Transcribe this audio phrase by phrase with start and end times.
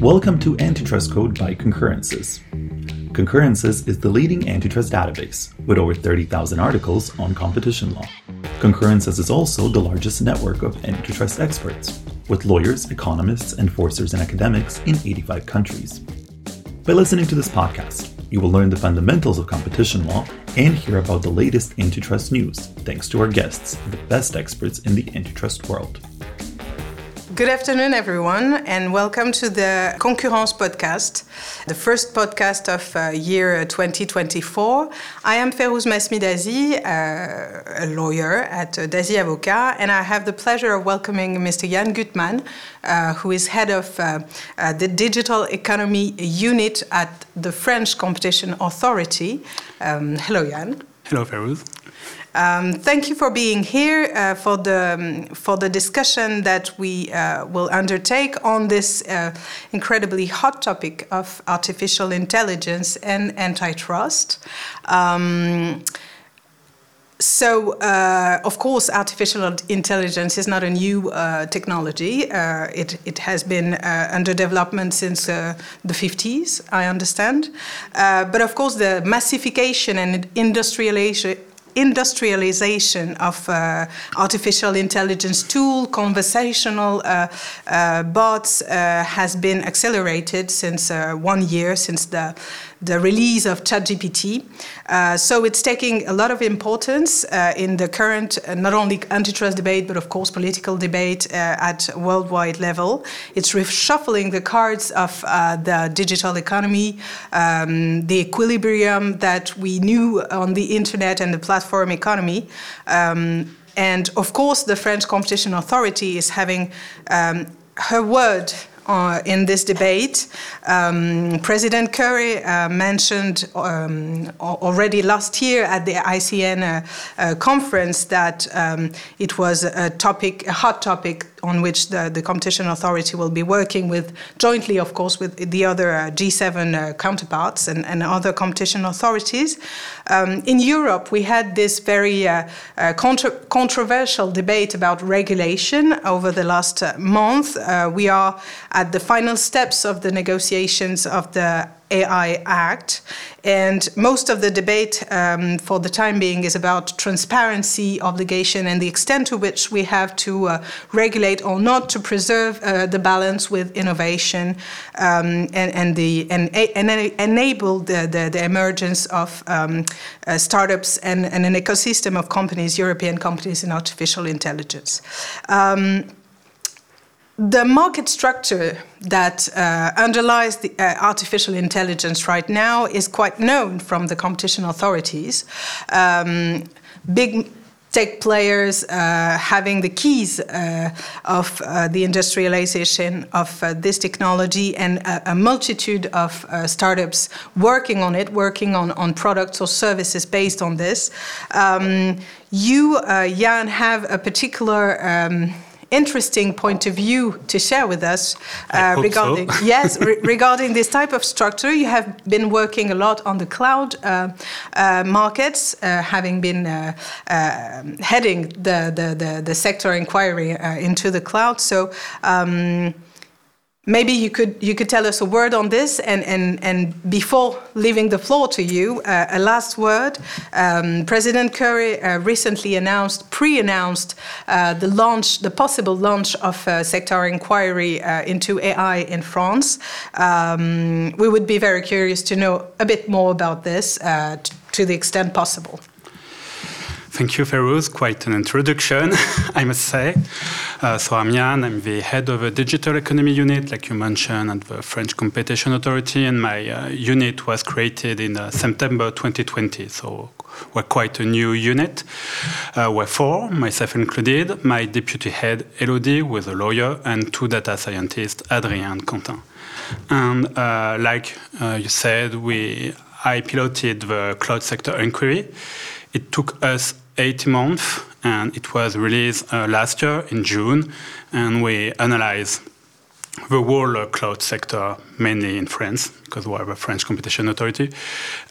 [0.00, 2.40] Welcome to Antitrust Code by Concurrences.
[3.12, 8.08] Concurrences is the leading antitrust database with over 30,000 articles on competition law.
[8.60, 14.78] Concurrences is also the largest network of antitrust experts, with lawyers, economists, enforcers, and academics
[14.86, 15.98] in 85 countries.
[15.98, 20.26] By listening to this podcast, you will learn the fundamentals of competition law
[20.56, 24.94] and hear about the latest antitrust news, thanks to our guests, the best experts in
[24.94, 26.00] the antitrust world.
[27.40, 31.24] Good afternoon, everyone, and welcome to the Concurrence podcast,
[31.64, 34.90] the first podcast of uh, year 2024.
[35.24, 40.26] I am Fayrouze Masmi Dazi, uh, a lawyer at uh, Dazi Avocats, and I have
[40.26, 41.66] the pleasure of welcoming Mr.
[41.66, 42.44] Yann Guthmann,
[42.84, 44.18] uh, who is head of uh,
[44.58, 49.40] uh, the Digital Economy Unit at the French Competition Authority.
[49.80, 50.82] Um, hello, Yann.
[51.06, 51.64] Hello, Fayrouze.
[52.34, 57.10] Um, thank you for being here uh, for the um, for the discussion that we
[57.12, 59.34] uh, will undertake on this uh,
[59.72, 64.38] incredibly hot topic of artificial intelligence and antitrust.
[64.84, 65.82] Um,
[67.20, 72.30] so, uh, of course, artificial intelligence is not a new uh, technology.
[72.30, 75.52] Uh, it, it has been uh, under development since uh,
[75.84, 77.50] the 50s, I understand.
[77.94, 81.36] Uh, but of course, the massification and industrialization
[81.74, 87.28] industrialization of uh, artificial intelligence tool, conversational uh,
[87.66, 92.34] uh, bots uh, has been accelerated since uh, one year, since the,
[92.82, 94.44] the release of ChatGPT.
[94.88, 97.24] Uh, so it's taking a lot of importance
[97.56, 103.04] in the current, not only antitrust debate, but of course political debate at worldwide level.
[103.34, 106.98] It's reshuffling the cards of the digital economy,
[107.32, 112.48] um, the equilibrium that we knew on the internet and the platform platform economy.
[112.86, 116.72] Um, and of course, the French Competition Authority is having
[117.10, 118.52] um, her word
[118.90, 120.26] uh, in this debate.
[120.66, 126.86] Um, President Cœuré uh, mentioned um, already last year at the ICN uh,
[127.18, 132.22] uh, conference that um, it was a topic, a hot topic on which the, the
[132.22, 136.92] competition authority will be working with jointly, of course, with the other uh, G7 uh,
[136.94, 139.58] counterparts and, and, other competition authorities.
[140.08, 146.32] Um, in Europe, we had this very uh, uh contra controversial debate about regulation over
[146.32, 147.56] the last uh, month.
[147.56, 148.40] Uh, we are
[148.72, 153.02] at the final steps of the negotiations of the AI Act.
[153.42, 158.82] And most of the debate um, for the time being is about transparency obligation and
[158.82, 162.98] the extent to which we have to uh, regulate or not to preserve uh, the
[162.98, 164.56] balance with innovation
[164.98, 169.84] um, and, and, the, and, and enable the, the, the emergence of um,
[170.26, 175.00] uh, startups and, and, an ecosystem of companies, European companies in artificial intelligence.
[175.48, 176.04] Um,
[177.40, 183.78] the market structure that uh, underlies the uh, artificial intelligence right now is quite known
[183.78, 185.46] from the competition authorities.
[185.88, 186.64] Um,
[187.14, 187.50] big
[187.92, 190.90] tech players uh, having the keys uh,
[191.24, 198.02] of uh, the industrialization of uh, this technology and a, a multitude of startups working
[198.02, 201.10] on it, working on, on products or services based on this.
[201.52, 202.18] Um,
[202.50, 205.54] you, Yann, have a particular um,
[205.90, 208.36] interesting point of view to share with us
[208.70, 209.64] uh, regarding so.
[209.74, 211.72] yes re regarding this type of structure.
[211.72, 214.28] You have been working a lot on the cloud uh,
[214.74, 216.92] uh, markets, uh, having been uh,
[217.26, 220.50] uh, heading the, the, the the sector inquiry
[220.80, 221.60] into the cloud.
[221.60, 221.92] So.
[222.22, 222.94] Um,
[223.90, 227.58] maybe you could you could tell us a word on this and and and before
[227.74, 230.18] leaving the floor to you uh, a last word.
[230.52, 234.14] Um, president Cœuré uh, recently announced pre-announced
[234.48, 239.78] uh, the launch the possible launch of a sector inquiry uh, into ai in france.
[240.14, 244.36] Um, we would be very curious to know a bit more about this uh,
[244.72, 245.80] to the extent possible
[247.12, 247.92] Thank you, Fayrouze.
[247.92, 249.10] Quite an introduction,
[249.56, 250.14] I must say.
[250.80, 251.64] Uh, so I'm Yann.
[251.64, 255.72] I'm the head of a digital economy unit, like you mentioned, at the French Competition
[255.72, 259.88] Authority, and my uh, unit was created in uh, September 2020.
[259.88, 260.30] So
[260.72, 262.04] we're quite a new unit.
[262.76, 267.76] Uh, we're four, myself included, my deputy head, Elodie, is a lawyer, and two data
[267.76, 269.42] scientists, Adrien and Quentin.
[270.10, 275.48] And uh, like uh, you said, we I piloted the cloud sector inquiry.
[276.12, 280.92] It took us eight months, and it was released uh, last year in June,
[281.32, 282.62] and we analyzed
[283.48, 287.90] the whole cloud sector, mainly in France, because we have a French competition authority.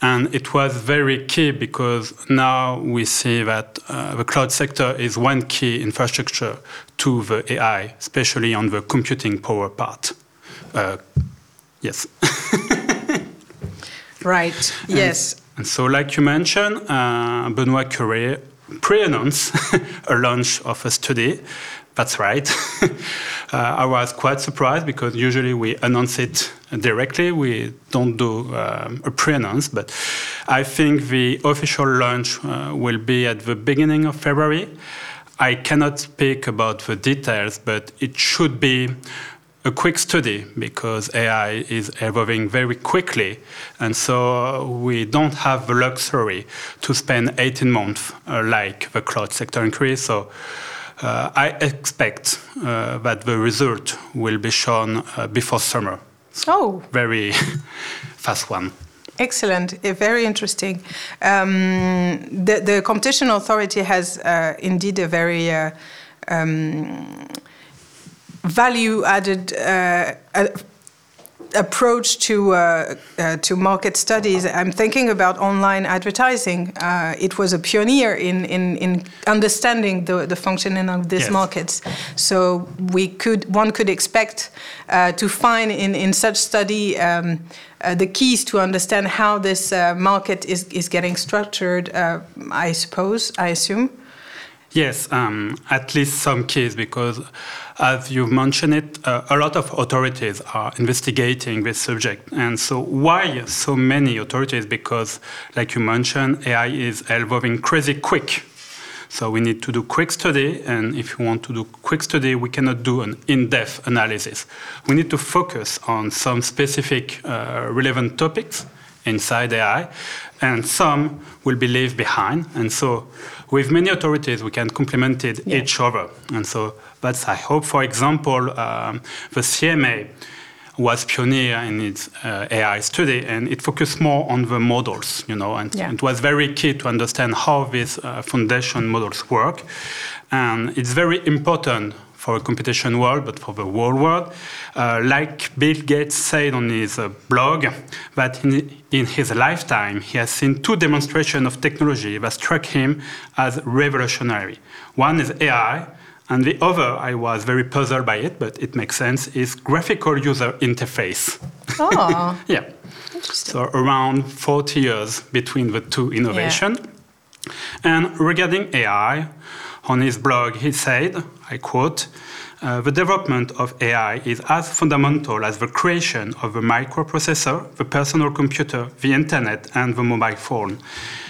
[0.02, 5.18] And it was very key because now we see that uh, the cloud sector is
[5.18, 6.58] one key infrastructure
[6.98, 10.14] to the AI, especially on the computing power part.
[10.74, 10.98] Uh,
[11.82, 12.08] Yes.
[14.24, 14.76] right.
[14.88, 15.34] Yes.
[15.34, 18.40] And, and, so, like you mentioned, uh, Benoit Cœuré
[18.82, 19.56] pre-announced
[20.08, 21.40] a launch of a study.
[21.96, 22.50] That's right.
[22.82, 22.88] uh,
[23.54, 27.32] I was quite surprised because usually we announce it directly.
[27.32, 29.92] We don't do um, a pre-announce, but
[30.48, 34.70] I think the official launch uh, will be at the beginning of February.
[35.40, 38.90] I cannot speak about the details, but it should be
[39.66, 43.40] a quick study because AI is evolving very quickly.
[43.80, 46.46] And so we don't have the luxury
[46.82, 50.02] to spend 18 months uh, like the cloud sector increase.
[50.02, 50.30] So
[51.02, 56.00] uh, I expect uh, that the result will be shown uh, before summer.
[56.32, 56.84] So oh.
[56.92, 57.32] Very
[58.16, 58.72] fast one.
[59.18, 60.82] Excellent, uh, very interesting.
[61.22, 65.72] Um, the, the, competition authority has uh, indeed a very uh,
[66.30, 67.28] um,
[68.44, 70.14] value added uh,
[71.56, 74.46] approach to uh, uh, to market studies.
[74.46, 76.74] I'm thinking about online advertising.
[76.78, 81.32] Uh, it was a pioneer in in, in understanding the, the functioning of these yes.
[81.32, 81.82] markets.
[82.16, 84.52] So we could one could expect
[84.90, 87.00] uh, to find in in such study.
[87.00, 87.40] Um,
[87.82, 91.90] uh, the keys to understand how this uh, market is, is getting structured,
[92.52, 93.90] I suppose, I assume.
[94.72, 97.20] Yes, um, at least some keys, because
[97.80, 102.32] as you've mentioned it, uh, a lot of authorities are investigating this subject.
[102.34, 104.68] And so, why so many authorities?
[104.68, 105.20] Because,
[105.56, 108.44] like you mentioned, AI is evolving crazy quick.
[109.12, 112.36] So we need to do quick study, and if you want to do quick study,
[112.36, 114.46] we cannot do an in-depth analysis.
[114.88, 118.68] We need to focus on some specific uh, relevant topics
[119.06, 119.90] inside AI,
[120.42, 122.46] and some will be left behind.
[122.54, 123.08] And so,
[123.52, 125.58] with many authorities, we can complement yeah.
[125.58, 126.10] each other.
[126.34, 127.66] And so, that's I hope.
[127.66, 129.02] For example, um,
[129.32, 130.08] the CMA
[130.78, 135.36] was pioneer in its uh, AI study, and it focused more on the models, you
[135.36, 135.92] know, and yeah.
[135.92, 139.64] it was very key to understand how these uh, foundation models work.
[140.32, 144.34] And it's very important for a competition world, but for the whole world.
[144.76, 147.66] Uh, like Bill Gates said on his uh, blog,
[148.16, 153.02] that in, in, his lifetime he has seen two demonstrations of technology that struck him
[153.38, 154.58] as revolutionary.
[154.96, 155.88] One is AI,
[156.28, 160.20] and the other, I was very puzzled by it, but it makes sense, is graphical
[160.20, 161.40] user interface.
[161.80, 162.38] Oh.
[162.48, 162.66] yeah.
[163.22, 166.80] So around 40 years between the two innovations.
[166.80, 166.90] Yeah.
[167.84, 169.30] And regarding AI,
[169.90, 171.16] on his blog, he said,
[171.50, 172.08] I quote,
[172.62, 177.86] uh, the development of AI is as fundamental as the creation of the microprocessor, the
[177.86, 180.78] personal computer, the internet, and the mobile phone.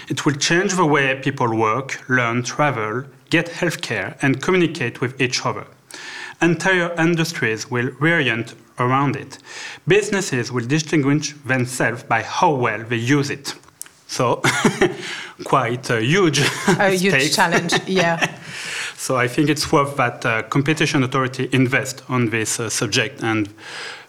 [0.08, 5.46] It will change the way people work, learn, travel, get healthcare, and communicate with each
[5.46, 5.66] other.
[6.42, 9.38] Entire industries will reorient around it.
[9.86, 13.54] Businesses will distinguish themselves by how well they use it.
[14.10, 14.42] So,
[15.44, 17.74] quite a huge, a huge challenge.
[17.86, 18.18] Yeah.
[19.00, 23.48] So I think it's worth that uh, competition authority invest on this uh, subject and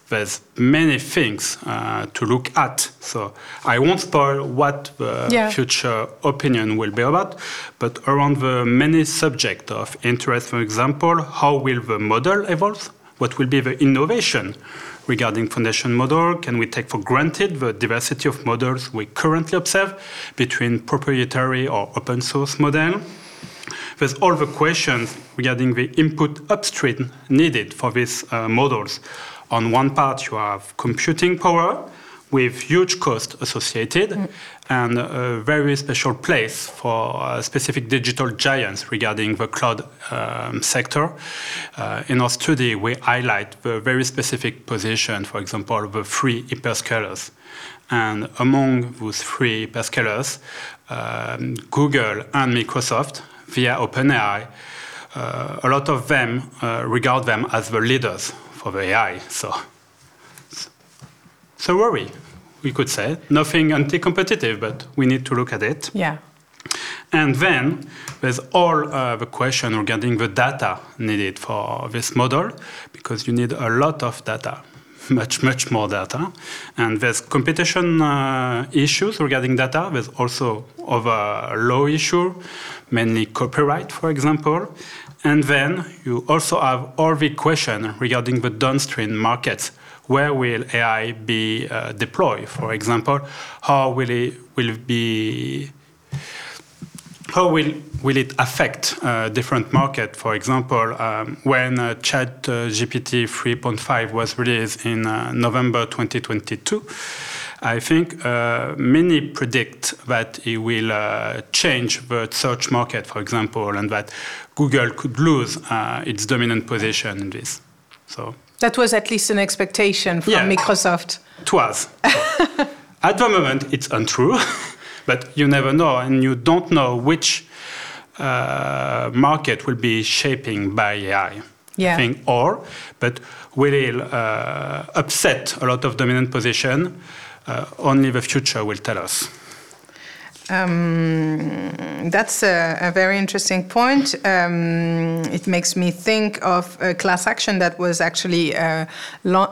[0.09, 2.91] there's many things uh, to look at.
[2.99, 3.33] So
[3.63, 5.49] I won't spoil what the yeah.
[5.49, 7.39] future opinion will be about,
[7.79, 12.91] but around the many subjects of interest, for example, how will the model evolve?
[13.17, 14.55] What will be the innovation
[15.07, 16.35] regarding foundation model?
[16.35, 19.93] Can we take for granted the diversity of models we currently observe
[20.35, 22.99] between proprietary or open source model?
[24.01, 28.99] There's all the questions regarding the input upstream needed for these uh, models
[29.51, 31.87] on one part, you have computing power
[32.31, 34.29] with huge cost associated mm.
[34.69, 41.11] and a very special place for uh, specific digital giants regarding the cloud um, sector.
[41.75, 46.41] Uh, in our study, we highlight the very specific position, for example, of the three
[46.43, 47.29] hyperscalers.
[47.91, 50.39] And among those three hyperscalers,
[50.89, 53.21] um, Google and Microsoft,
[53.53, 54.47] via OpenAI,
[55.15, 59.19] uh, a lot of them uh, regard them as the leaders for the AI.
[59.29, 59.53] So,
[61.57, 62.11] so worry,
[62.63, 63.17] we could say.
[63.29, 65.91] Nothing anti-competitive, but we need to look at it.
[65.93, 66.17] Yeah.
[67.11, 67.89] And then
[68.21, 72.51] there's all uh, the question regarding the data needed for this model,
[72.93, 74.61] because you need a lot of data,
[75.09, 76.31] much, much more data.
[76.77, 79.89] And there's competition uh, issues regarding data.
[79.91, 82.35] There's also other law issue,
[82.89, 84.73] mainly copyright, for example.
[85.23, 89.71] And then you also have all the question regarding the downstream markets.
[90.07, 92.49] Where will AI be uh, deployed?
[92.49, 93.19] For example,
[93.61, 95.71] how will it will be
[97.31, 97.73] how will,
[98.03, 100.15] will it affect uh, different market?
[100.15, 106.85] For example, um, when uh, Chat uh, GPT 3.5 was released in uh, November 2022,
[107.61, 113.77] I think uh, many predict that it will uh, change the search market, for example,
[113.77, 114.11] and that
[114.55, 115.57] Google could lose
[116.05, 117.61] its dominant position in this.
[118.07, 121.19] So that was at least an expectation from yeah, Microsoft.
[121.41, 121.87] It was.
[122.03, 124.37] at the moment, it's untrue.
[125.05, 127.45] But you never know, and you don't know which
[128.17, 131.41] uh, market will be shaping by AI.
[131.77, 131.95] Yeah.
[131.95, 132.63] Thing, or,
[132.99, 133.19] but
[133.55, 137.01] will uh, upset a lot of dominant position.
[137.47, 139.29] Uh, only the future will tell us.
[140.49, 144.15] Um, that's a, a, very interesting point.
[144.25, 148.85] Um, it makes me think of a class action that was actually uh,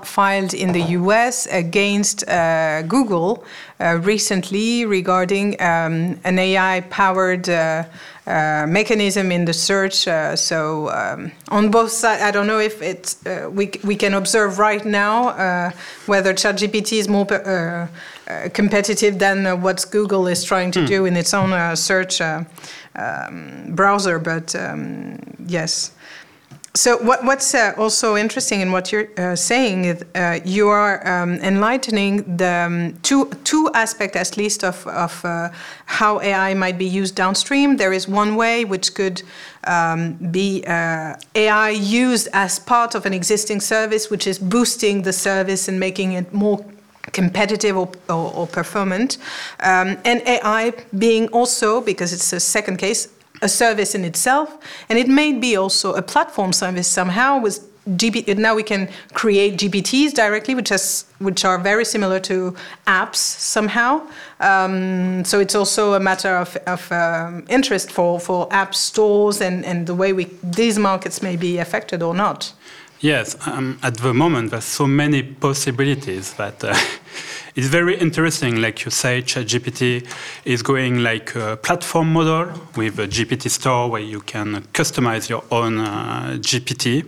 [0.03, 3.45] filed in the US against uh, Google
[3.79, 7.83] uh, recently regarding um, an AI powered uh,
[8.27, 10.07] uh, mechanism in the search.
[10.07, 14.59] Uh, so um, on both sides, I don't know if it's we we can observe
[14.59, 15.71] right now
[16.07, 17.25] whether ChatGPT is more
[18.53, 20.87] competitive than what Google is trying to mm.
[20.87, 22.45] do in its own search um,
[23.69, 24.19] browser.
[24.19, 25.91] But um, yes.
[26.75, 31.05] So what, what's uh, also interesting in what you're uh, saying is uh, you are
[31.05, 35.49] um, enlightening the um, two two aspects at least of of uh,
[35.85, 37.77] how AI might be used downstream.
[37.77, 39.23] There is one way which could
[39.63, 45.13] um, be uh, AI used as part of an existing service, which is boosting the
[45.13, 46.63] service and making it more
[47.11, 49.17] competitive or, or, or performant,
[49.61, 53.09] um, and AI being also because it's a second case
[53.41, 54.57] a service in itself,
[54.89, 57.65] and it may be also a platform service somehow with.
[57.87, 64.05] Now we can create GPTs directly, which has which are very similar to apps somehow.
[64.39, 69.65] Um, so it's also a matter of, of um, interest for, for app stores and,
[69.65, 72.53] and the way we these markets may be affected or not.
[73.01, 76.63] Yes, um, at the moment there's so many possibilities that.
[76.63, 76.75] Uh,
[77.55, 80.07] It's very interesting, like you say, ChatGPT
[80.45, 85.43] is going like a platform model with a GPT store where you can customize your
[85.51, 87.05] own uh, GPT.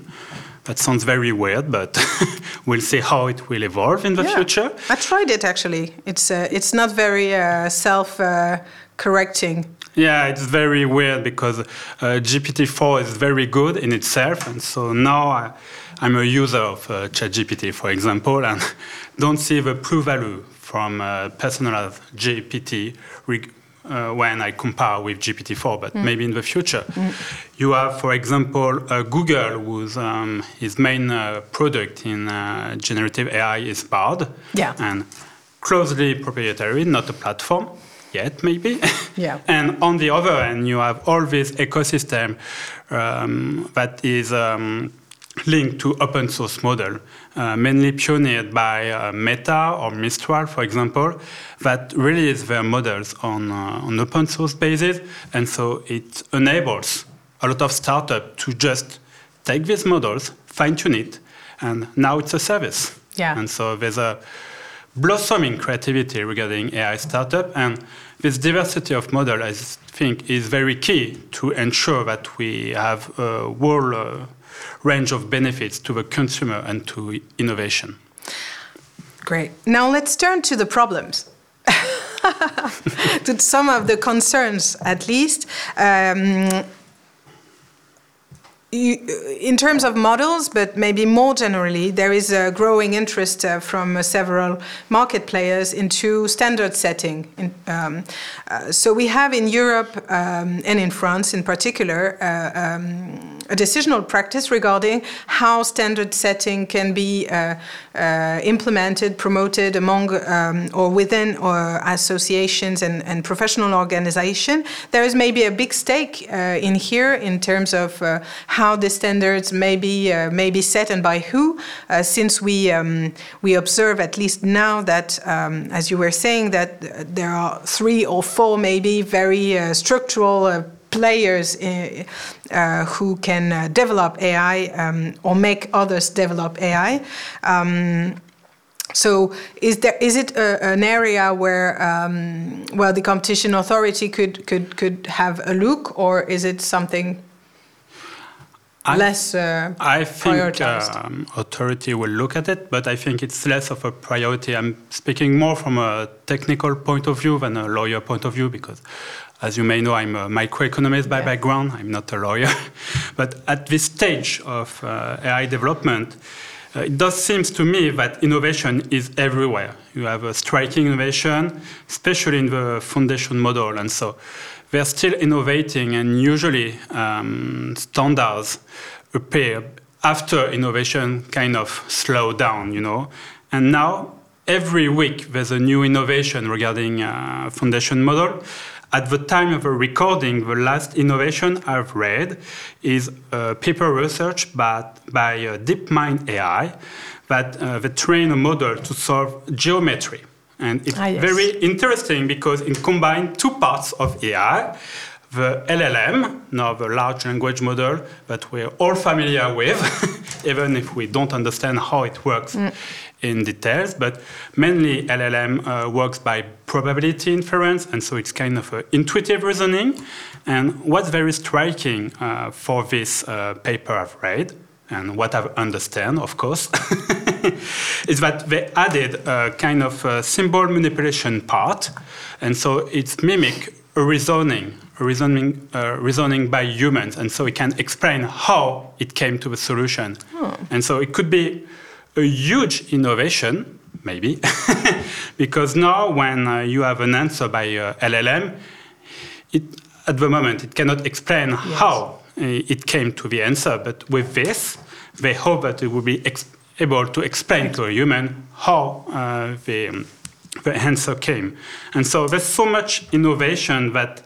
[0.66, 1.98] That sounds very weird, but
[2.66, 4.36] we'll see how it will evolve in the yeah.
[4.36, 4.72] future.
[4.90, 5.94] I tried it actually.
[6.06, 8.58] It's uh, it's not very uh, self uh,
[8.98, 9.66] correcting.
[9.96, 11.66] Yeah, it's very weird because uh,
[12.02, 15.52] GPT-4 is very good in itself, and so now I,
[16.02, 18.60] I'm a user of uh, ChatGPT, for example, and
[19.18, 22.98] don't see the true value from uh, personalized GPT
[23.86, 26.04] uh, when I compare with GPT-4, but mm.
[26.04, 26.84] maybe in the future.
[26.88, 27.60] Mm.
[27.60, 33.28] You have, for example, uh, Google, whose um, his main uh, product in uh, generative
[33.28, 34.74] AI is Bard, yeah.
[34.80, 35.06] and
[35.62, 37.70] closely proprietary, not a platform
[38.12, 38.80] yet, maybe.
[39.18, 39.40] Yeah.
[39.46, 42.38] and on the other end, you have all this ecosystem
[42.90, 44.32] um, that is.
[44.32, 44.94] Um,
[45.48, 47.00] linked to open source model,
[47.36, 51.20] uh, mainly pioneered by uh, Meta or Mistral, for example,
[51.62, 55.00] that release their models on, uh, on open source basis.
[55.34, 57.06] And so it enables
[57.42, 59.00] a lot of startups to just
[59.44, 61.20] take these models, fine tune it,
[61.62, 63.00] and now it's a service.
[63.16, 63.38] Yeah.
[63.38, 64.20] And so there's a
[64.96, 67.56] blossoming creativity regarding AI startup.
[67.56, 67.84] And
[68.20, 73.54] this diversity of model, I think, is very key to ensure that we have a
[73.54, 74.26] whole uh,
[74.84, 77.98] range of benefits to the consumer and to innovation.
[79.20, 79.52] Great.
[79.66, 81.30] Now let's turn to the problems.
[83.24, 85.48] to some of the concerns, at least.
[85.78, 86.64] Um,
[88.72, 93.98] in terms of models, but maybe more generally, there is a growing interest uh, from
[93.98, 94.60] uh, several
[94.90, 97.28] market players into standard setting.
[97.38, 98.04] In, um,
[98.50, 103.56] uh, so we have in Europe um, and in France in particular uh, um, a
[103.56, 107.56] decisional practice regarding how standard setting can be uh,
[107.96, 114.64] uh, implemented, promoted among um, or within or associations and, and professional organization.
[114.92, 118.00] There is maybe a big stake in here in terms of
[118.48, 122.34] how how the standards may be, uh, may be set and by who, uh, since
[122.48, 126.70] we, um, we observe at least now that, um, as you were saying, that
[127.16, 132.04] there are three or four maybe very uh, structural uh, players uh,
[132.52, 137.02] uh, who can uh, develop AI um, or make others develop AI.
[137.44, 138.16] Um,
[138.94, 144.46] so, is there is it a, an area where um, well the competition authority could
[144.48, 147.24] could could have a look, or is it something
[148.84, 153.46] I, less uh, I think um, authority will look at it, but I think it's
[153.46, 154.56] less of a priority.
[154.56, 158.50] I'm speaking more from a technical point of view than a lawyer point of view
[158.50, 158.82] because,
[159.44, 161.26] as you may know, I'm a microeconomist by yeah.
[161.26, 161.74] background.
[161.74, 162.50] I'm not a lawyer,
[163.16, 166.18] but at this stage of uh, AI development.
[166.74, 169.76] Uh, it does seem to me that innovation is everywhere.
[169.94, 174.16] You have a striking innovation, especially in the foundation model, and so
[174.72, 178.60] they're still innovating, and usually um, standards
[179.14, 179.64] appear
[180.04, 183.10] after innovation kind of slow down, you know.
[183.52, 184.14] And now
[184.48, 188.44] every week there's a new innovation regarding uh, foundation model.
[188.94, 192.38] At the time of the recording, the last innovation I've read
[192.82, 196.74] is a paper research by, by uh, DeepMind AI
[197.30, 200.22] that uh, they train a model to solve geometry.
[200.62, 201.22] And it's ah, yes.
[201.22, 204.78] very interesting because it combines two parts of AI
[205.32, 209.80] the LLM, now the large language model that we're all familiar with,
[210.46, 212.74] even if we don't understand how it works mm.
[213.22, 213.94] in details.
[213.94, 214.22] But
[214.58, 220.00] mainly LLM uh, works by probability inference, and so it's kind of intuitive reasoning.
[220.46, 224.54] And what's very striking uh, for this uh, paper I've read,
[224.90, 226.68] and what I understand, of course,
[228.08, 231.92] is that they added a kind of a symbol manipulation part,
[232.40, 237.74] and so it's mimic a reasoning reasoning, uh, reasoning by humans, and so it can
[237.78, 240.18] explain how it came to the solution.
[240.36, 240.56] Oh.
[240.70, 241.66] And so it could be
[242.16, 244.40] a huge innovation, maybe,
[245.38, 248.56] because now when uh, you have an answer by uh, LLM,
[249.52, 249.64] it,
[250.08, 251.60] at the moment it cannot explain yes.
[251.80, 253.80] how uh, it came to the answer.
[253.84, 254.78] But with this,
[255.20, 256.26] they hope that it will be
[256.80, 260.06] able to explain to a human how uh, the,
[260.64, 261.58] the answer came.
[261.94, 264.22] And so there's so much innovation that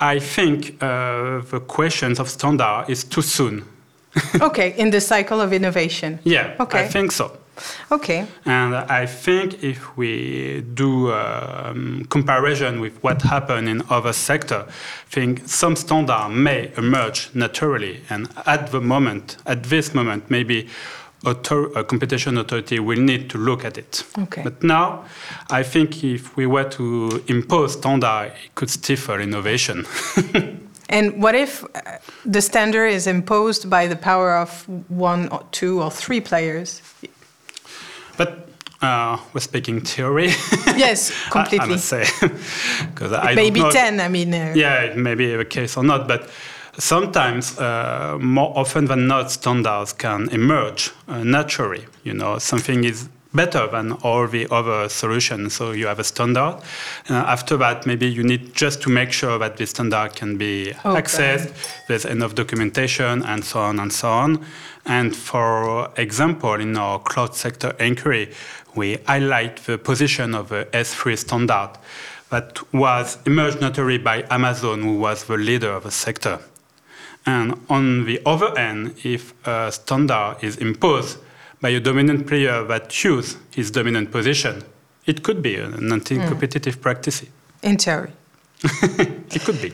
[0.00, 3.64] I think uh, the questions of standard is too soon.
[4.40, 6.18] okay, in the cycle of innovation.
[6.24, 6.84] Yeah, okay.
[6.84, 7.36] I think so.
[7.90, 8.26] Okay.
[8.44, 15.10] And I think if we do um, comparison with what happened in other sector, I
[15.10, 18.00] think some standard may emerge naturally.
[18.08, 20.68] And at the moment, at this moment, maybe
[21.24, 24.04] author- a competition authority will need to look at it.
[24.18, 24.42] Okay.
[24.42, 25.04] But now,
[25.50, 29.86] I think if we were to impose standard, it could stifle innovation.
[30.88, 35.82] and what if uh, the standard is imposed by the power of one, or two,
[35.82, 36.82] or three players?
[38.16, 38.48] But
[38.82, 40.26] uh, we're speaking theory.
[40.76, 41.58] yes, completely.
[41.60, 42.04] I, I must say,
[42.92, 44.00] because I maybe ten.
[44.00, 46.30] I mean, uh, yeah, it may be the case or not, but
[46.80, 51.86] sometimes, uh, more often than not, standards can emerge uh, naturally.
[52.04, 55.54] You know, something is better than all the other solutions.
[55.54, 56.60] So you have a standard.
[57.08, 60.70] Uh, after that, maybe you need just to make sure that the standard can be
[60.84, 61.00] okay.
[61.00, 61.52] accessed,
[61.86, 64.44] there's enough documentation, and so on and so on.
[64.86, 68.32] And for example, in our cloud sector inquiry,
[68.74, 71.70] we highlight the position of the S3 standard
[72.30, 76.38] that was emerged naturally by Amazon, who was the leader of the sector.
[77.26, 81.18] And on the other hand, if a standard is imposed
[81.60, 84.62] by a dominant player that chooses his dominant position,
[85.06, 86.82] it could be an anti-competitive mm.
[86.82, 87.24] practice.
[87.62, 88.12] In theory.
[88.62, 89.72] it could be.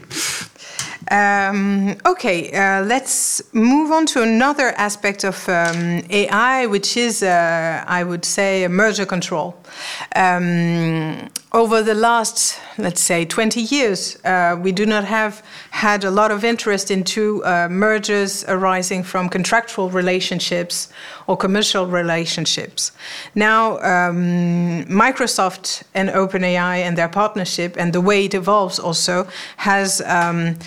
[1.11, 7.85] Um, okay, uh, let's move on to another aspect of um, AI, which is, uh,
[7.87, 9.57] I would say, merger control.
[10.17, 16.11] Um, over the last, let's say, 20 years, uh, we do not have had a
[16.11, 20.93] lot of interest into uh, mergers arising from contractual relationships
[21.27, 22.93] or commercial relationships.
[23.35, 30.03] Now, um, Microsoft and OpenAI and their partnership and the way it evolves also has
[30.03, 30.59] um,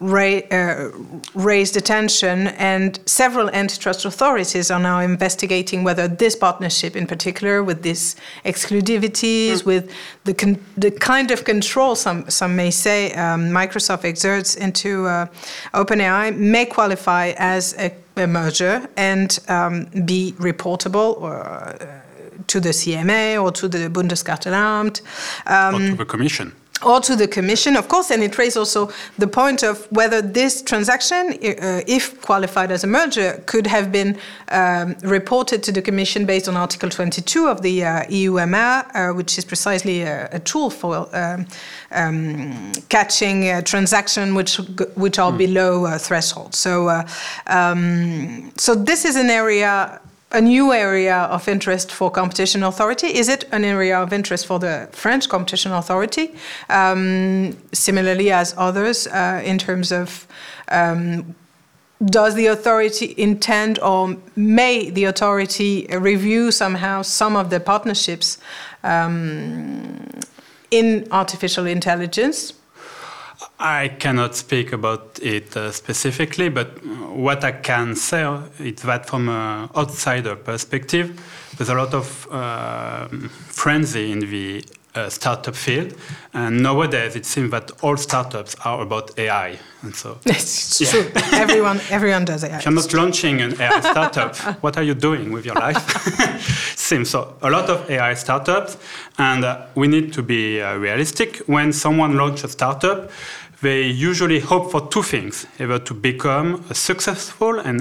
[0.00, 0.90] ra uh,
[1.34, 7.82] raised attention, and several antitrust authorities are now investigating whether this partnership, in particular, with
[7.82, 9.66] these exclusivities, mm.
[9.66, 9.90] with
[10.24, 10.31] the,
[10.76, 15.26] the kind of control some, some may say um, Microsoft exerts into uh,
[15.74, 21.40] OpenAI, may qualify as a, a merger and um, be reportable or.
[21.40, 21.98] Uh,
[22.48, 25.00] to the CMA or to the Bundeskartellamt.
[25.46, 26.52] Um, or to the Commission
[26.84, 30.62] or to the Commission, of course, and it raises also the point of whether this
[30.62, 34.18] transaction, uh, if qualified as a merger, could have been
[34.48, 39.38] um, reported to the Commission based on Article 22 of the uh, EUMR, uh, which
[39.38, 41.46] is precisely a, a tool for um,
[41.92, 44.56] um, catching a transaction which
[44.94, 45.38] which are mm.
[45.38, 46.54] below a threshold.
[46.54, 47.08] So, uh,
[47.46, 50.00] um, so this is an area
[50.32, 53.06] a new area of interest for competition authority?
[53.06, 56.34] Is it an area of interest for the French competition authority,
[56.68, 60.26] um, similarly as others, uh, in terms of
[60.68, 61.34] um,
[62.04, 68.38] does the authority intend or may the authority review somehow some of the partnerships
[68.82, 70.08] um,
[70.70, 72.54] in artificial intelligence?
[73.58, 78.24] I cannot speak about it uh, specifically, but what I can say
[78.58, 81.20] is that from an outsider perspective,
[81.56, 83.08] there's a lot of uh,
[83.48, 85.94] frenzy in the uh, startup field,
[86.34, 90.90] and nowadays it seems that all startups are about AI, and so it's yeah.
[90.90, 91.10] true.
[91.32, 92.58] everyone, everyone does AI.
[92.58, 96.71] If you're not launching an AI startup, what are you doing with your life?
[96.92, 97.34] seems so.
[97.40, 98.76] A lot of AI startups,
[99.16, 101.38] and uh, we need to be uh, realistic.
[101.46, 103.10] When someone launches a startup,
[103.62, 107.80] they usually hope for two things: either to become a successful and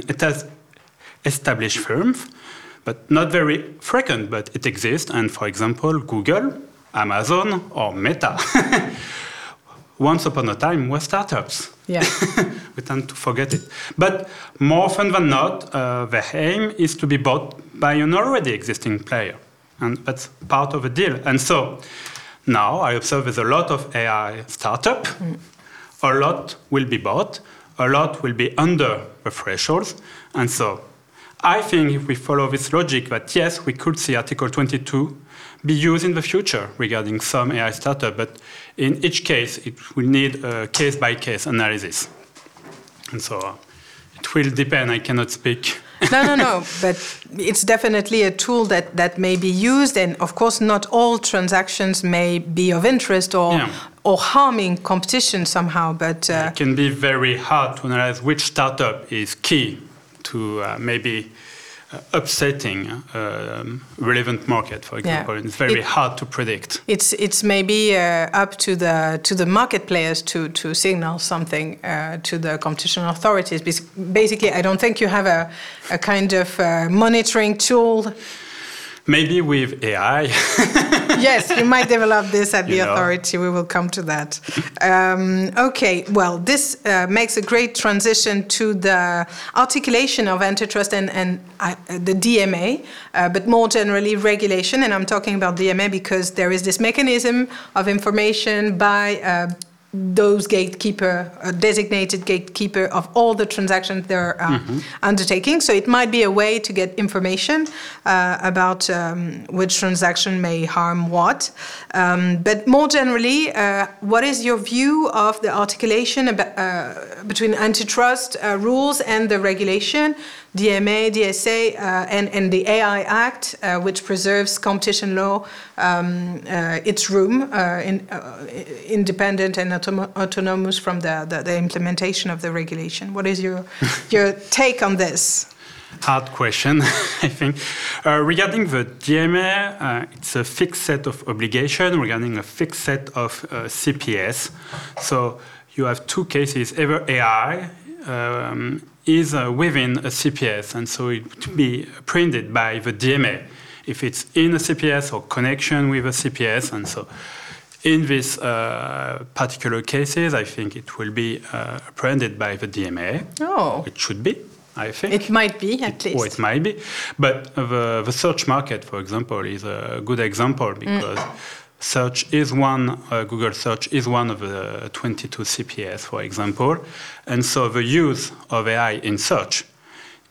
[1.26, 2.16] established firm,
[2.86, 5.12] but not very frequent, but it exists.
[5.12, 6.54] And for example, Google
[6.94, 8.38] Amazon or Meta.
[10.00, 11.70] Once upon a time were startups.
[11.88, 12.06] Yeah.
[12.82, 13.62] we tend to forget it.
[13.98, 18.52] But more often than not, uh, the aim is to be bought by an already
[18.52, 19.38] existing player.
[19.80, 21.20] And that's part of the deal.
[21.26, 21.80] And so
[22.46, 25.06] now I observe there's a lot of AI startup.
[25.06, 25.38] Mm.
[26.04, 27.40] A lot will be bought.
[27.78, 29.96] A lot will be under the thresholds.
[30.34, 30.82] And so
[31.44, 35.18] I think if we follow this logic that yes, we could see Article 22
[35.66, 38.38] be used in the future regarding some AI startup, but
[38.78, 42.10] in each case, it will need a case-by-case analysis.
[43.12, 43.56] And so uh,
[44.20, 44.92] it will depend.
[44.92, 45.80] I cannot speak.
[46.12, 46.64] no, no, no.
[46.82, 46.98] But
[47.38, 52.04] it's definitely a tool that, that may be used, and of course, not all transactions
[52.04, 53.70] may be of interest or yeah.
[54.04, 55.94] or harming competition somehow.
[55.94, 59.78] But uh, it can be very hard to analyze which startup is key
[60.24, 61.32] to uh, maybe
[62.14, 63.64] upsetting uh,
[63.98, 65.36] relevant market, for example.
[65.36, 65.44] Yeah.
[65.44, 66.82] It's very it, hard to predict.
[66.88, 71.80] It's it's maybe uh, up to the to the market players to to signal something
[71.84, 73.62] uh, to the competition authorities.
[74.14, 75.50] Basically, I don't think you have a
[75.90, 78.14] a kind of uh, monitoring tool
[79.12, 80.22] Maybe with AI.
[81.20, 83.38] yes, you might develop this at the you authority.
[83.38, 83.44] Know.
[83.44, 84.40] We will come to that.
[84.80, 91.10] Um, okay, well, this uh, makes a great transition to the articulation of antitrust and,
[91.10, 94.84] and uh, the DMA, uh, but more generally regulation.
[94.84, 99.50] And I'm talking about DMA because there is this mechanism of information by uh,
[99.94, 104.80] those gatekeeper, a designated gatekeeper of all the transactions they're uh, mm-hmm.
[105.04, 105.60] undertaking.
[105.60, 107.68] So it might be a way to get information
[108.06, 111.52] uh, about um, which transaction may harm what.
[111.94, 117.54] Um, but more generally, uh, what is your view of the articulation about, uh, between
[117.54, 120.16] antitrust uh, rules and the regulation?
[120.56, 125.46] DMA, DSA, uh, and, and the AI Act, uh, which preserves competition law,
[125.78, 128.46] um, uh, its room, uh, in, uh,
[128.86, 133.14] independent and autom- autonomous from the, the, the, implementation of the regulation.
[133.14, 133.66] What is your,
[134.10, 135.54] your take on this?
[136.02, 136.82] Hard question,
[137.22, 137.56] I think.
[138.06, 143.46] Uh, regarding the DMA, it's a fixed set of obligations regarding a fixed set of
[143.50, 144.52] CPS.
[145.00, 145.40] So
[145.76, 147.70] you have two cases, either AI
[148.06, 153.44] um, is uh, within a CPS, and so it would be printed by the DMA
[153.86, 157.08] if it's in a CPS or connection with a CPS, and so.
[157.84, 163.26] In these uh, particular cases, I think it will be uh, printed by the DMA.
[163.42, 163.84] Oh.
[163.88, 164.38] It should be,
[164.76, 165.16] I think.
[165.16, 166.18] It might be, at it, least.
[166.18, 166.80] Or it might be.
[167.18, 171.32] But the, the search market, for example, is a good example because mm
[171.82, 176.78] search is one, uh, Google search is one of the 22 CPS, for example.
[177.26, 179.66] And so the use of AI in search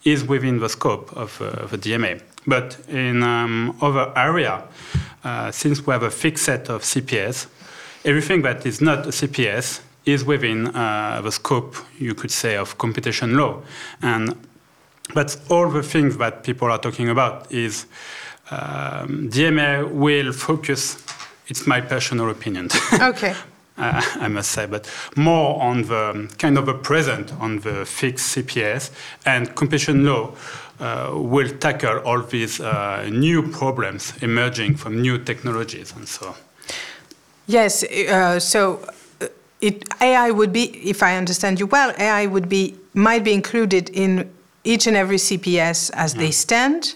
[0.04, 2.22] is within the scope of uh, the DMA.
[2.46, 4.62] But in um, other area,
[5.24, 7.46] uh, since we have a fixed set of CPS,
[8.04, 12.78] everything that is not a CPS is within uh, the scope, you could say, of
[12.78, 13.60] competition law.
[14.00, 14.34] And
[15.14, 17.86] that's all the things that people are talking about is
[18.50, 21.04] um, DMA will focus
[21.50, 22.68] it's my personal opinion.
[23.00, 23.34] Okay.
[23.76, 28.36] uh, I must say, but more on the kind of a present on the fixed
[28.36, 28.90] CPS
[29.24, 30.32] and competition law
[30.80, 36.34] uh, will tackle all these uh, new problems emerging from new technologies and so.
[37.46, 37.82] Yes.
[37.82, 38.80] Uh, so.
[39.20, 39.26] Uh,
[39.60, 43.90] it, AI would be, if I understand you well, AI would be might be included
[43.90, 44.30] in
[44.64, 46.20] each and every CPS as yeah.
[46.20, 46.94] they stand.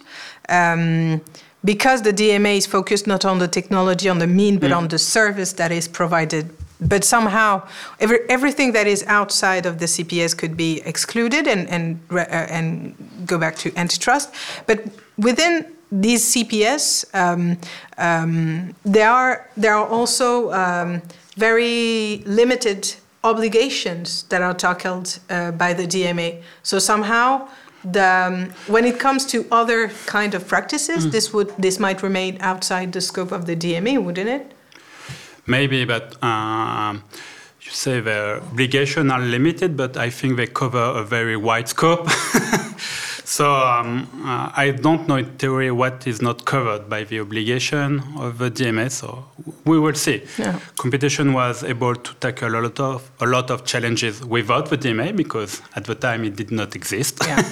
[0.49, 1.21] Um,
[1.64, 4.77] because the DMA is focused not on the technology, on the mean, but mm.
[4.77, 6.50] on the service that is provided.
[6.81, 7.66] But somehow,
[8.00, 12.94] every, everything that is outside of the CPS could be excluded and and uh, and
[13.27, 14.35] go back to antitrust.
[14.66, 14.85] But
[15.16, 17.57] within these CPS, um,
[17.98, 21.03] um, there are there are also um,
[21.37, 26.42] very limited obligations that are tackled uh, by the DMA.
[26.62, 27.48] So somehow,
[27.85, 31.11] the, um, when it comes to other kind of practices, mm.
[31.11, 34.53] this would this might remain outside the scope of the DMA, wouldn't it?
[35.47, 36.16] Maybe, but.
[36.23, 36.99] Uh,
[37.64, 42.07] you say the obligations are limited, but I think they cover a very wide scope.
[43.37, 48.01] So um, uh, I don't know in theory what is not covered by the obligation
[48.16, 48.92] of the DMA.
[48.92, 49.25] So
[49.64, 50.23] we will see.
[50.38, 50.61] Yeah.
[50.77, 55.16] Competition was able to tackle a lot of a lot of challenges without the DMA
[55.16, 57.18] because at the time it did not exist.
[57.27, 57.42] Yeah.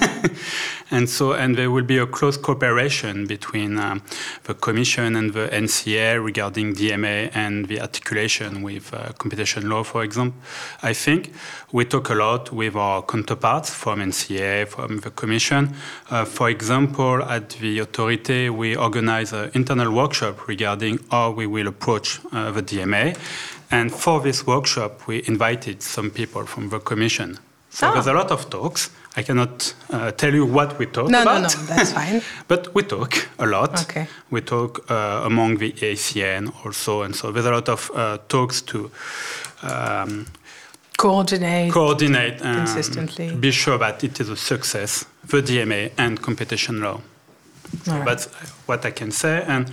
[0.91, 4.01] and so and there will be a close cooperation between um,
[4.43, 10.03] the Commission and the NCA regarding DMA and the articulation with uh, competition law, for
[10.03, 10.39] example.
[10.81, 11.33] I think
[11.71, 15.73] we talk a lot with our counterparts from NCA, from the Commission
[16.09, 21.67] uh, for example, at the authority, we organize an internal workshop regarding how we will
[21.67, 23.17] approach uh, the DMA.
[23.71, 27.39] And for this workshop, we invited some people from the Commission.
[27.69, 27.93] So oh.
[27.93, 28.91] there's a lot of talks.
[29.15, 31.41] I cannot uh, tell you what we talk no, about.
[31.41, 32.21] No, no, that's fine.
[32.47, 33.83] but we talk a lot.
[33.83, 34.07] Okay.
[34.31, 38.61] We talk uh, among the ECN also, and so there's a lot of uh, talks
[38.61, 38.89] to
[39.61, 40.25] um,
[40.97, 43.35] coordinate, coordinate, consistently.
[43.35, 46.99] Be sure that it is a success, the DMA and competition law.
[47.83, 48.05] So right.
[48.05, 48.25] That's
[48.65, 49.43] what I can say.
[49.47, 49.71] And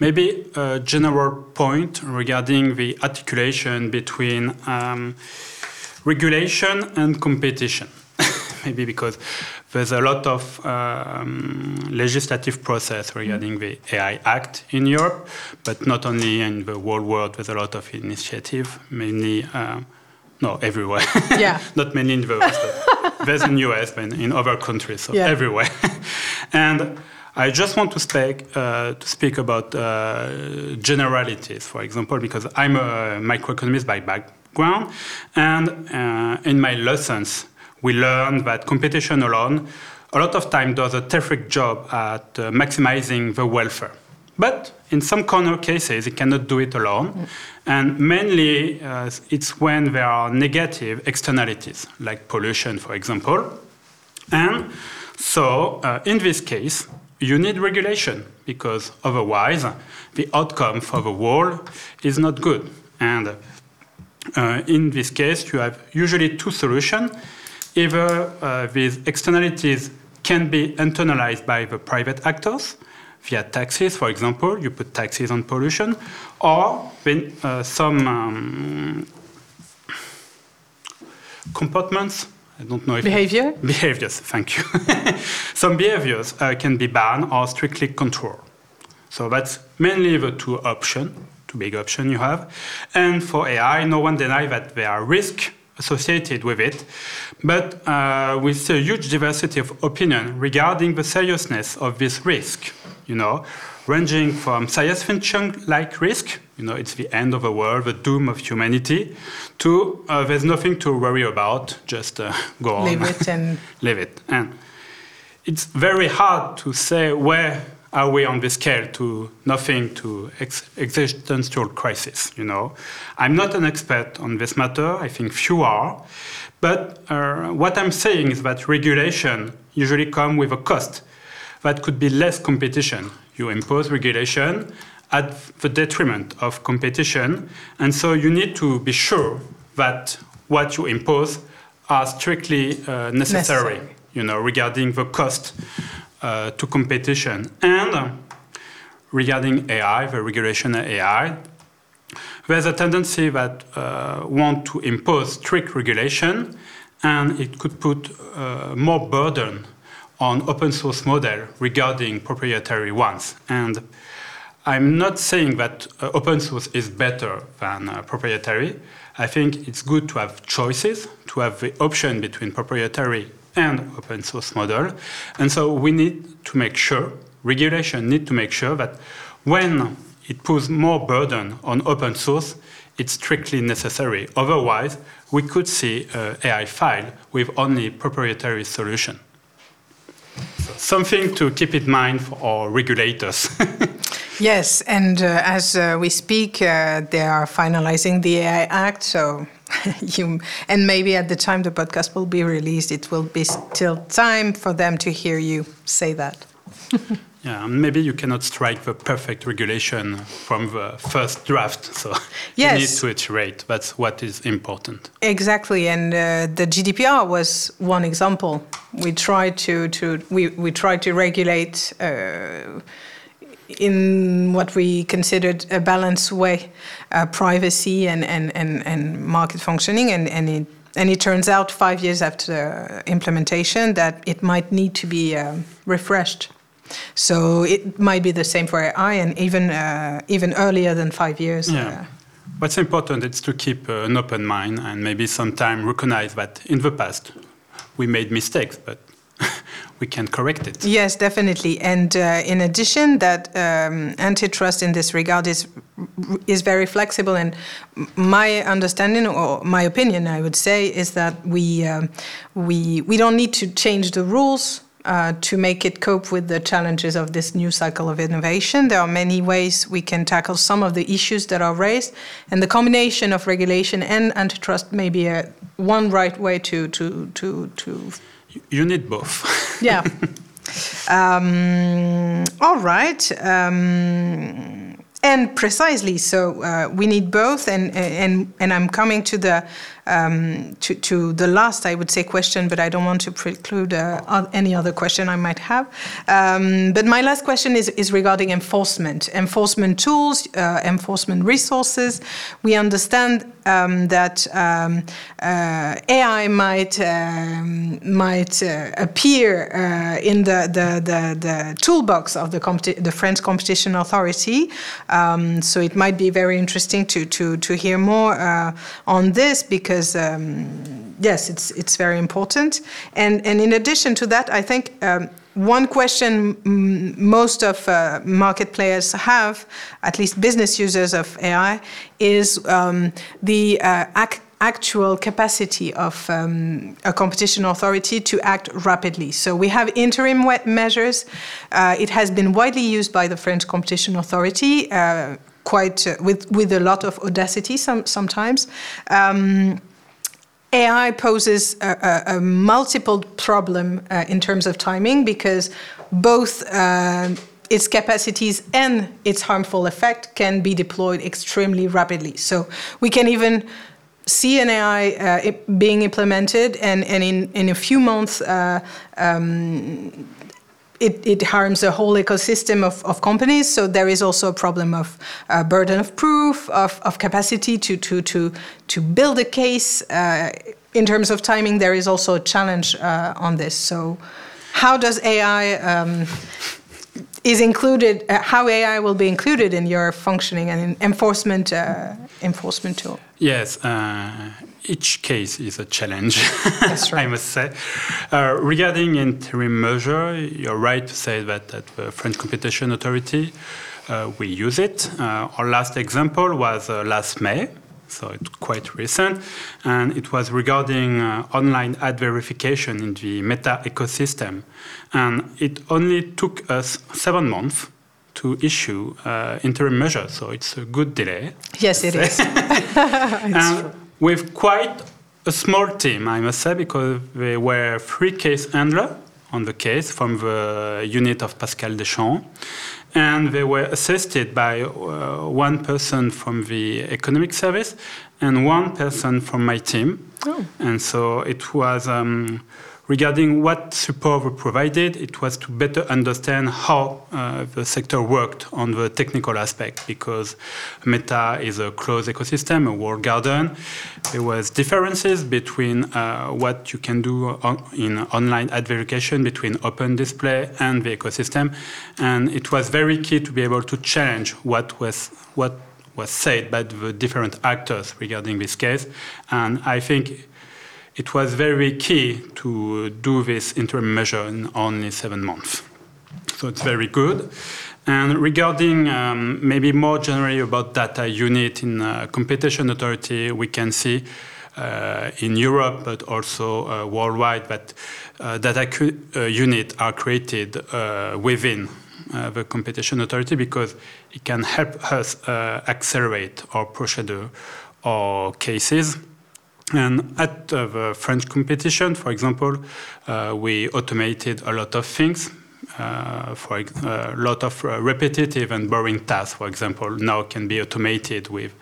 [0.00, 5.14] maybe a general point regarding the articulation between um,
[6.04, 7.88] regulation and competition.
[8.66, 9.18] maybe because
[9.72, 15.28] there's a lot of um, legislative process regarding the AI Act in Europe,
[15.64, 17.34] but not only in the whole world.
[17.34, 19.44] There's a lot of initiative, mainly.
[19.52, 19.80] Uh,
[20.40, 21.04] no, everywhere.
[21.38, 21.60] Yeah.
[21.76, 22.60] Not mainly in the West.
[23.24, 25.28] There's in US, but in other countries, so yeah.
[25.28, 25.68] everywhere.
[26.52, 26.98] and
[27.36, 32.76] I just want to speak uh, to speak about uh, generalities, for example, because I'm
[32.76, 34.92] a microeconomist by background,
[35.36, 37.46] and uh, in my lessons
[37.82, 39.68] we learned that competition alone,
[40.12, 43.92] a lot of time does a terrific job at uh, maximizing the welfare.
[44.38, 47.12] But in some corner cases, it cannot do it alone.
[47.12, 47.28] Mm.
[47.66, 53.58] And mainly, uh, it's when there are negative externalities, like pollution, for example.
[54.30, 54.70] And
[55.16, 56.86] so, uh, in this case,
[57.20, 59.64] you need regulation because otherwise,
[60.14, 61.60] the outcome for the whole
[62.02, 62.68] is not good.
[62.98, 63.36] And
[64.36, 67.12] uh, in this case, you have usually two solutions.
[67.74, 69.90] Either uh, these externalities
[70.22, 72.76] can be internalized by the private actors,
[73.22, 75.96] via taxes, for example, you put taxes on pollution,
[76.40, 79.06] or when, uh, some um,
[81.54, 82.26] comportments,
[82.60, 84.20] I don't know if behavior behaviors.
[84.20, 84.64] Thank you.
[85.54, 88.40] some behaviors uh, can be banned or strictly controlled.
[89.08, 91.16] So that's mainly the two options,
[91.48, 92.50] two big options you have.
[92.94, 96.84] And for AI, no one denies that there are risks associated with it,
[97.42, 102.72] but uh, we see a huge diversity of opinion regarding the seriousness of this risk
[103.06, 103.44] you know,
[103.86, 108.28] ranging from science fiction-like risk, you know, it's the end of the world, the doom
[108.28, 109.16] of humanity,
[109.58, 112.32] to uh, there's nothing to worry about, just uh,
[112.62, 112.84] go on.
[112.84, 113.58] Leave it and...
[113.82, 114.20] Leave it.
[114.28, 114.56] And
[115.44, 120.68] it's very hard to say where are we on the scale to nothing to ex
[120.78, 122.72] existential crisis, you know.
[123.18, 126.02] I'm not an expert on this matter, I think few are,
[126.60, 131.02] but uh, what I'm saying is that regulation usually come with a cost
[131.62, 133.10] that could be less competition.
[133.36, 134.72] You impose regulation
[135.10, 139.40] at the detriment of competition, and so you need to be sure
[139.76, 141.40] that what you impose
[141.88, 143.80] are strictly uh, necessary, necessary,
[144.14, 145.52] you know, regarding the cost
[146.22, 147.50] uh, to competition.
[149.10, 151.36] Regarding AI, the regulation of AI,
[152.48, 156.58] there's a tendency that uh, want to impose strict regulation,
[157.02, 159.66] and it could put uh, more burden
[160.18, 163.34] on open source model regarding proprietary ones.
[163.48, 163.88] And
[164.64, 168.78] I'm not saying that uh, open source is better than uh, proprietary.
[169.18, 174.22] I think it's good to have choices, to have the option between proprietary and open
[174.22, 174.92] source model.
[175.38, 178.96] And so we need to make sure, regulation need to make sure that
[179.44, 179.96] when
[180.28, 182.56] it puts more burden on open source,
[182.98, 184.28] it's strictly necessary.
[184.36, 184.98] Otherwise,
[185.30, 189.18] we could see uh, AI file with only proprietary solution
[190.76, 193.48] something to keep in mind for our regulators.
[194.40, 199.46] yes, and uh, as uh, we speak, uh, they are finalizing the AI Act, so
[200.00, 203.96] you and maybe at the time the podcast will be released, it will be still
[204.08, 206.46] time for them to hear you say that.
[207.44, 212.14] Yeah, maybe you cannot strike the perfect regulation from the first draft, so
[212.54, 212.56] yes.
[212.56, 213.64] you need to iterate.
[213.66, 215.10] That's what is important.
[215.22, 218.64] Exactly, and uh, the GDPR was one example.
[218.92, 222.80] We tried to, to we, we tried to regulate uh,
[223.80, 226.70] in what we considered a balanced way
[227.10, 231.70] uh, privacy and, and, and, and market functioning, and, and it and it turns out
[231.70, 236.50] five years after implementation that it might need to be um, refreshed.
[237.14, 241.40] So it might be the same for AI, and even uh, even earlier than five
[241.40, 241.70] years.
[241.70, 242.06] Yeah.
[242.58, 246.80] What's important is to keep uh, an open mind and maybe sometimes recognize that in
[246.80, 247.32] the past
[247.96, 248.98] we made mistakes, but
[250.00, 250.84] we can correct it.
[250.84, 251.80] Yes, definitely.
[251.80, 255.68] And uh, in addition, that um, antitrust in this regard is
[256.46, 257.36] is very flexible.
[257.36, 257.54] And
[258.16, 262.08] my understanding or my opinion, I would say, is that we um,
[262.54, 266.60] we we don't need to change the rules uh, to make it cope with the
[266.60, 268.88] challenges of this new cycle of innovation.
[268.88, 272.14] There are many ways we can tackle some of the issues that are raised,
[272.50, 277.26] and the combination of regulation and antitrust may be a, one right way to to
[277.34, 278.12] to to.
[278.70, 279.82] You need both.
[279.82, 280.02] yeah.
[281.08, 283.32] Um, all right.
[283.42, 289.64] Um, and precisely so uh, we need both and and and i'm coming to the
[290.06, 293.92] um, to, to the last i would say question but i don't want to preclude
[293.92, 295.86] uh, any other question i might have.
[296.28, 299.28] Um, but my last question is, is regarding enforcement.
[299.34, 302.20] Enforcement tools uh, enforcement resources.
[302.62, 305.02] We understand um, that um,
[305.40, 312.50] uh, ai might um, might uh, appear uh, in the, the, the, the, toolbox of
[312.50, 312.60] the,
[312.98, 314.70] the french competition authority
[315.08, 318.72] um, so it might be very interesting to to to hear more uh,
[319.06, 322.80] on this because um, yes, it's it's very important.
[323.14, 324.92] And and in addition to that, I think.
[325.54, 329.66] One question most of uh, market players have,
[330.02, 331.80] at least business users of AI,
[332.18, 333.12] is um,
[333.42, 339.32] the uh, ac actual capacity of um, a competition authority to act rapidly.
[339.32, 341.26] So we have interim measures.
[341.72, 346.50] Uh, it has been widely used by the French competition authority, uh, quite uh, with
[346.52, 348.68] with a lot of audacity some, sometimes.
[349.10, 349.80] Um,
[350.72, 355.70] AI poses a, a, a multiple problem uh, in terms of timing because
[356.10, 357.28] both uh,
[357.70, 362.36] its capacities and its harmful effect can be deployed extremely rapidly.
[362.36, 362.68] So
[363.00, 363.68] we can even
[364.26, 368.80] see an AI uh, being implemented, and, and in, in a few months, uh,
[369.16, 370.28] um,
[371.02, 373.68] it, it, harms a whole ecosystem of, of, companies.
[373.68, 377.96] So there is also a problem of uh, burden of proof, of, of, capacity to,
[377.96, 378.52] to, to,
[378.86, 380.02] to build a case.
[380.02, 380.52] Uh,
[380.94, 383.74] in terms of timing, there is also a challenge uh, on this.
[383.74, 384.16] So
[384.72, 386.26] how does AI um,
[387.42, 388.24] is included?
[388.28, 393.18] Uh, how AI will be included in your functioning and enforcement uh, enforcement tool?
[393.38, 394.52] Yes, uh,
[394.84, 396.42] each case is a challenge.
[396.80, 397.24] That's right.
[397.24, 397.72] I must say.
[398.32, 403.52] Uh, regarding interim measure, you're right to say that at the French Competition Authority,
[404.08, 405.10] uh, we use it.
[405.18, 407.68] Uh, our last example was last May
[408.12, 409.40] so it's quite recent.
[409.84, 414.62] And it was regarding uh, online ad verification in the Meta ecosystem.
[415.12, 417.88] And it only took us seven months
[418.34, 421.52] to issue uh, interim measures, so it's a good delay.
[421.78, 422.40] Yes, it is.
[422.40, 423.92] and
[424.22, 425.02] with quite
[425.46, 429.10] a small team, I must say, because there were three case handlers
[429.50, 432.46] on the case from the unit of Pascal Deschamps
[433.14, 437.96] and they were assisted by uh, one person from the economic service
[438.40, 440.30] and one person from my team.
[440.46, 440.64] Oh.
[440.78, 442.62] And so it was um,
[443.12, 448.62] regarding what support we provided, it was to better understand how uh, the sector worked
[448.72, 450.56] on the technical aspect because
[451.04, 453.76] Meta is a closed ecosystem, a walled garden.
[454.32, 459.76] There was differences between uh, what you can do on, in online ad verification between
[459.84, 461.74] open display and the ecosystem,
[462.18, 465.74] and it was very key to be able to challenge what was what
[466.16, 469.06] was said by the different actors regarding this case,
[469.50, 470.48] and I think
[471.16, 475.82] it was very key to do this interim measure in only seven months.
[476.56, 477.50] So it's very good.
[478.06, 483.92] And regarding um, maybe more generally about data unit in uh, competition authority, we can
[483.92, 484.24] see
[484.76, 487.92] uh, in Europe, but also uh, worldwide, that
[488.40, 491.88] uh, data uh, unit are created uh, within
[492.54, 493.94] the competition authority because
[494.32, 497.50] it can help us accelerate our procedure
[498.04, 499.18] or cases.
[499.92, 502.76] And at uh, the French competition, for example,
[503.26, 505.50] uh, we automated a lot of things,
[505.98, 510.80] uh, for a lot of uh, repetitive and boring tasks, for example, now can be
[510.80, 511.72] automated with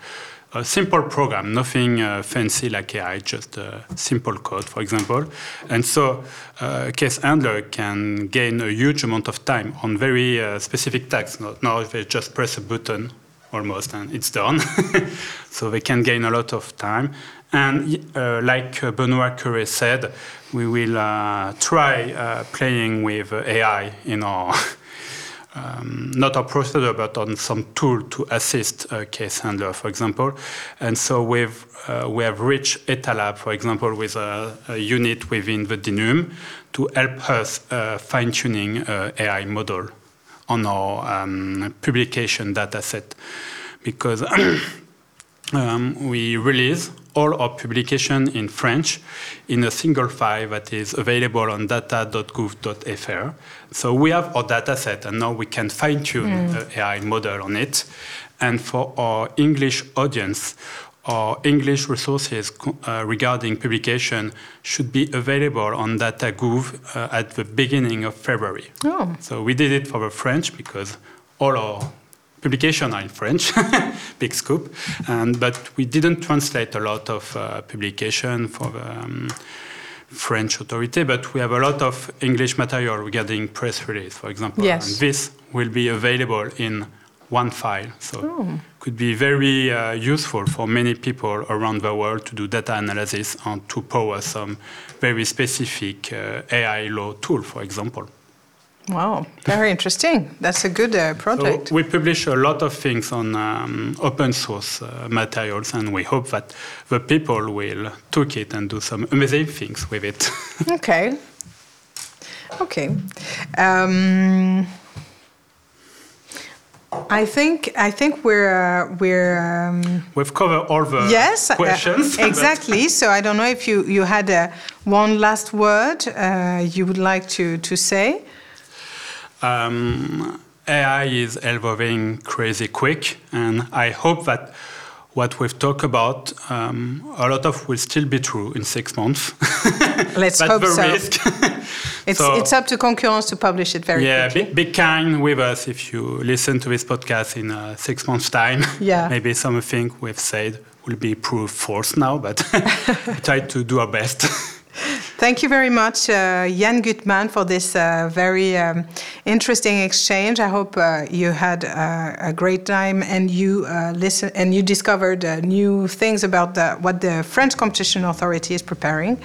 [0.53, 5.25] a simple program, nothing uh, fancy like AI, just a simple code, for example.
[5.69, 6.23] And so
[6.59, 11.41] uh, case handler can gain a huge amount of time on very uh, specific tasks.
[11.61, 13.13] Now they just press a button
[13.53, 14.59] almost and it's done.
[15.49, 17.13] so they can gain a lot of time.
[17.53, 20.13] And uh, like uh, Benoit Cœuré said,
[20.53, 24.53] we will uh, try playing with AI in our
[25.55, 30.33] um, not our procedure, but on some tool to assist a case handler, for example.
[30.79, 35.67] And so we've, uh, we have reached ETALab, for example, with a, a unit within
[35.67, 36.33] the DNUM
[36.73, 39.89] to help us uh, fine-tuning uh, AI model
[40.47, 43.15] on our um, publication data set.
[43.83, 44.23] Because
[45.53, 49.01] um, we release all our publication in French
[49.47, 53.29] in a single file that is available on data.gouv.fr.
[53.71, 56.53] So we have our data set, and now we can fine tune mm.
[56.53, 57.85] the AI model on it.
[58.39, 60.55] And for our English audience,
[61.05, 62.51] our English resources
[62.87, 64.31] uh, regarding publication
[64.61, 68.71] should be available on DataGouv uh, at the beginning of February.
[68.85, 69.15] Oh.
[69.19, 70.97] So we did it for the French because
[71.39, 71.91] all our
[72.41, 73.53] publication are in French,
[74.19, 74.73] big scoop,
[75.07, 79.29] and, but we didn't translate a lot of uh, publication for the um,
[80.07, 84.63] French authority, but we have a lot of English material regarding press release, for example.
[84.63, 84.87] Yes.
[84.87, 86.85] And this will be available in
[87.29, 87.87] one file.
[87.99, 88.59] So oh.
[88.79, 93.37] could be very uh, useful for many people around the world to do data analysis
[93.45, 94.57] and to power some
[94.99, 98.07] very specific uh, AI law tool, for example.
[98.89, 100.35] Wow, very interesting.
[100.41, 101.69] That's a good uh, project.
[101.69, 106.03] So we publish a lot of things on um, open source uh, materials, and we
[106.03, 106.55] hope that
[106.89, 110.31] the people will take it and do some amazing things with it.
[110.71, 111.17] okay.
[112.59, 112.95] Okay.
[113.57, 114.67] Um,
[117.09, 122.19] I think I think we're uh, we're um, we've covered all the yes uh, questions
[122.19, 122.89] uh, exactly.
[122.89, 124.49] so I don't know if you you had uh,
[124.83, 128.21] one last word uh, you would like to to say.
[129.41, 134.53] Um, AI is evolving crazy quick, and I hope that
[135.13, 139.33] what we've talked about, um, a lot of will still be true in six months.
[140.17, 140.83] Let's hope so.
[142.07, 144.53] it's, so, it's up to Concurrences to publish it very yeah, quickly.
[144.53, 148.29] Be, be kind with us if you listen to this podcast in uh, six months'
[148.29, 148.63] time.
[148.79, 149.09] Yeah.
[149.09, 152.41] Maybe something we've said will be proved false now, but
[153.07, 154.25] we try to do our best.
[155.21, 158.87] Thank you very much, uh, Yann Guthmann, for this uh, very um,
[159.25, 160.39] interesting exchange.
[160.39, 164.63] I hope uh, you had uh, a great time and you uh, listen and you
[164.63, 169.15] discovered uh, new things about the, what the French Competition Authority is preparing.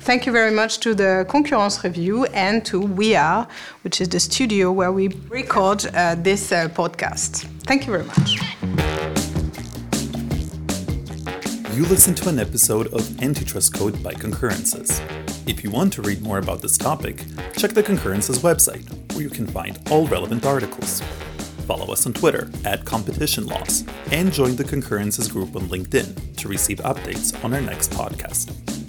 [0.00, 3.46] Thank you very much to the Concurrences Review and to We Are,
[3.84, 5.80] which is the studio where we record
[6.24, 7.44] this podcast.
[7.66, 8.38] Thank you very much.
[11.76, 15.00] You listen to an episode of Antitrust Code by Concurrences.
[15.52, 17.24] If you want to read more about this topic,
[17.58, 21.02] check the Concurrences website, where you can find all relevant articles.
[21.66, 26.48] Follow us on Twitter at Competition Laws and join the Concurrences group on LinkedIn to
[26.48, 28.81] receive updates on our next podcast.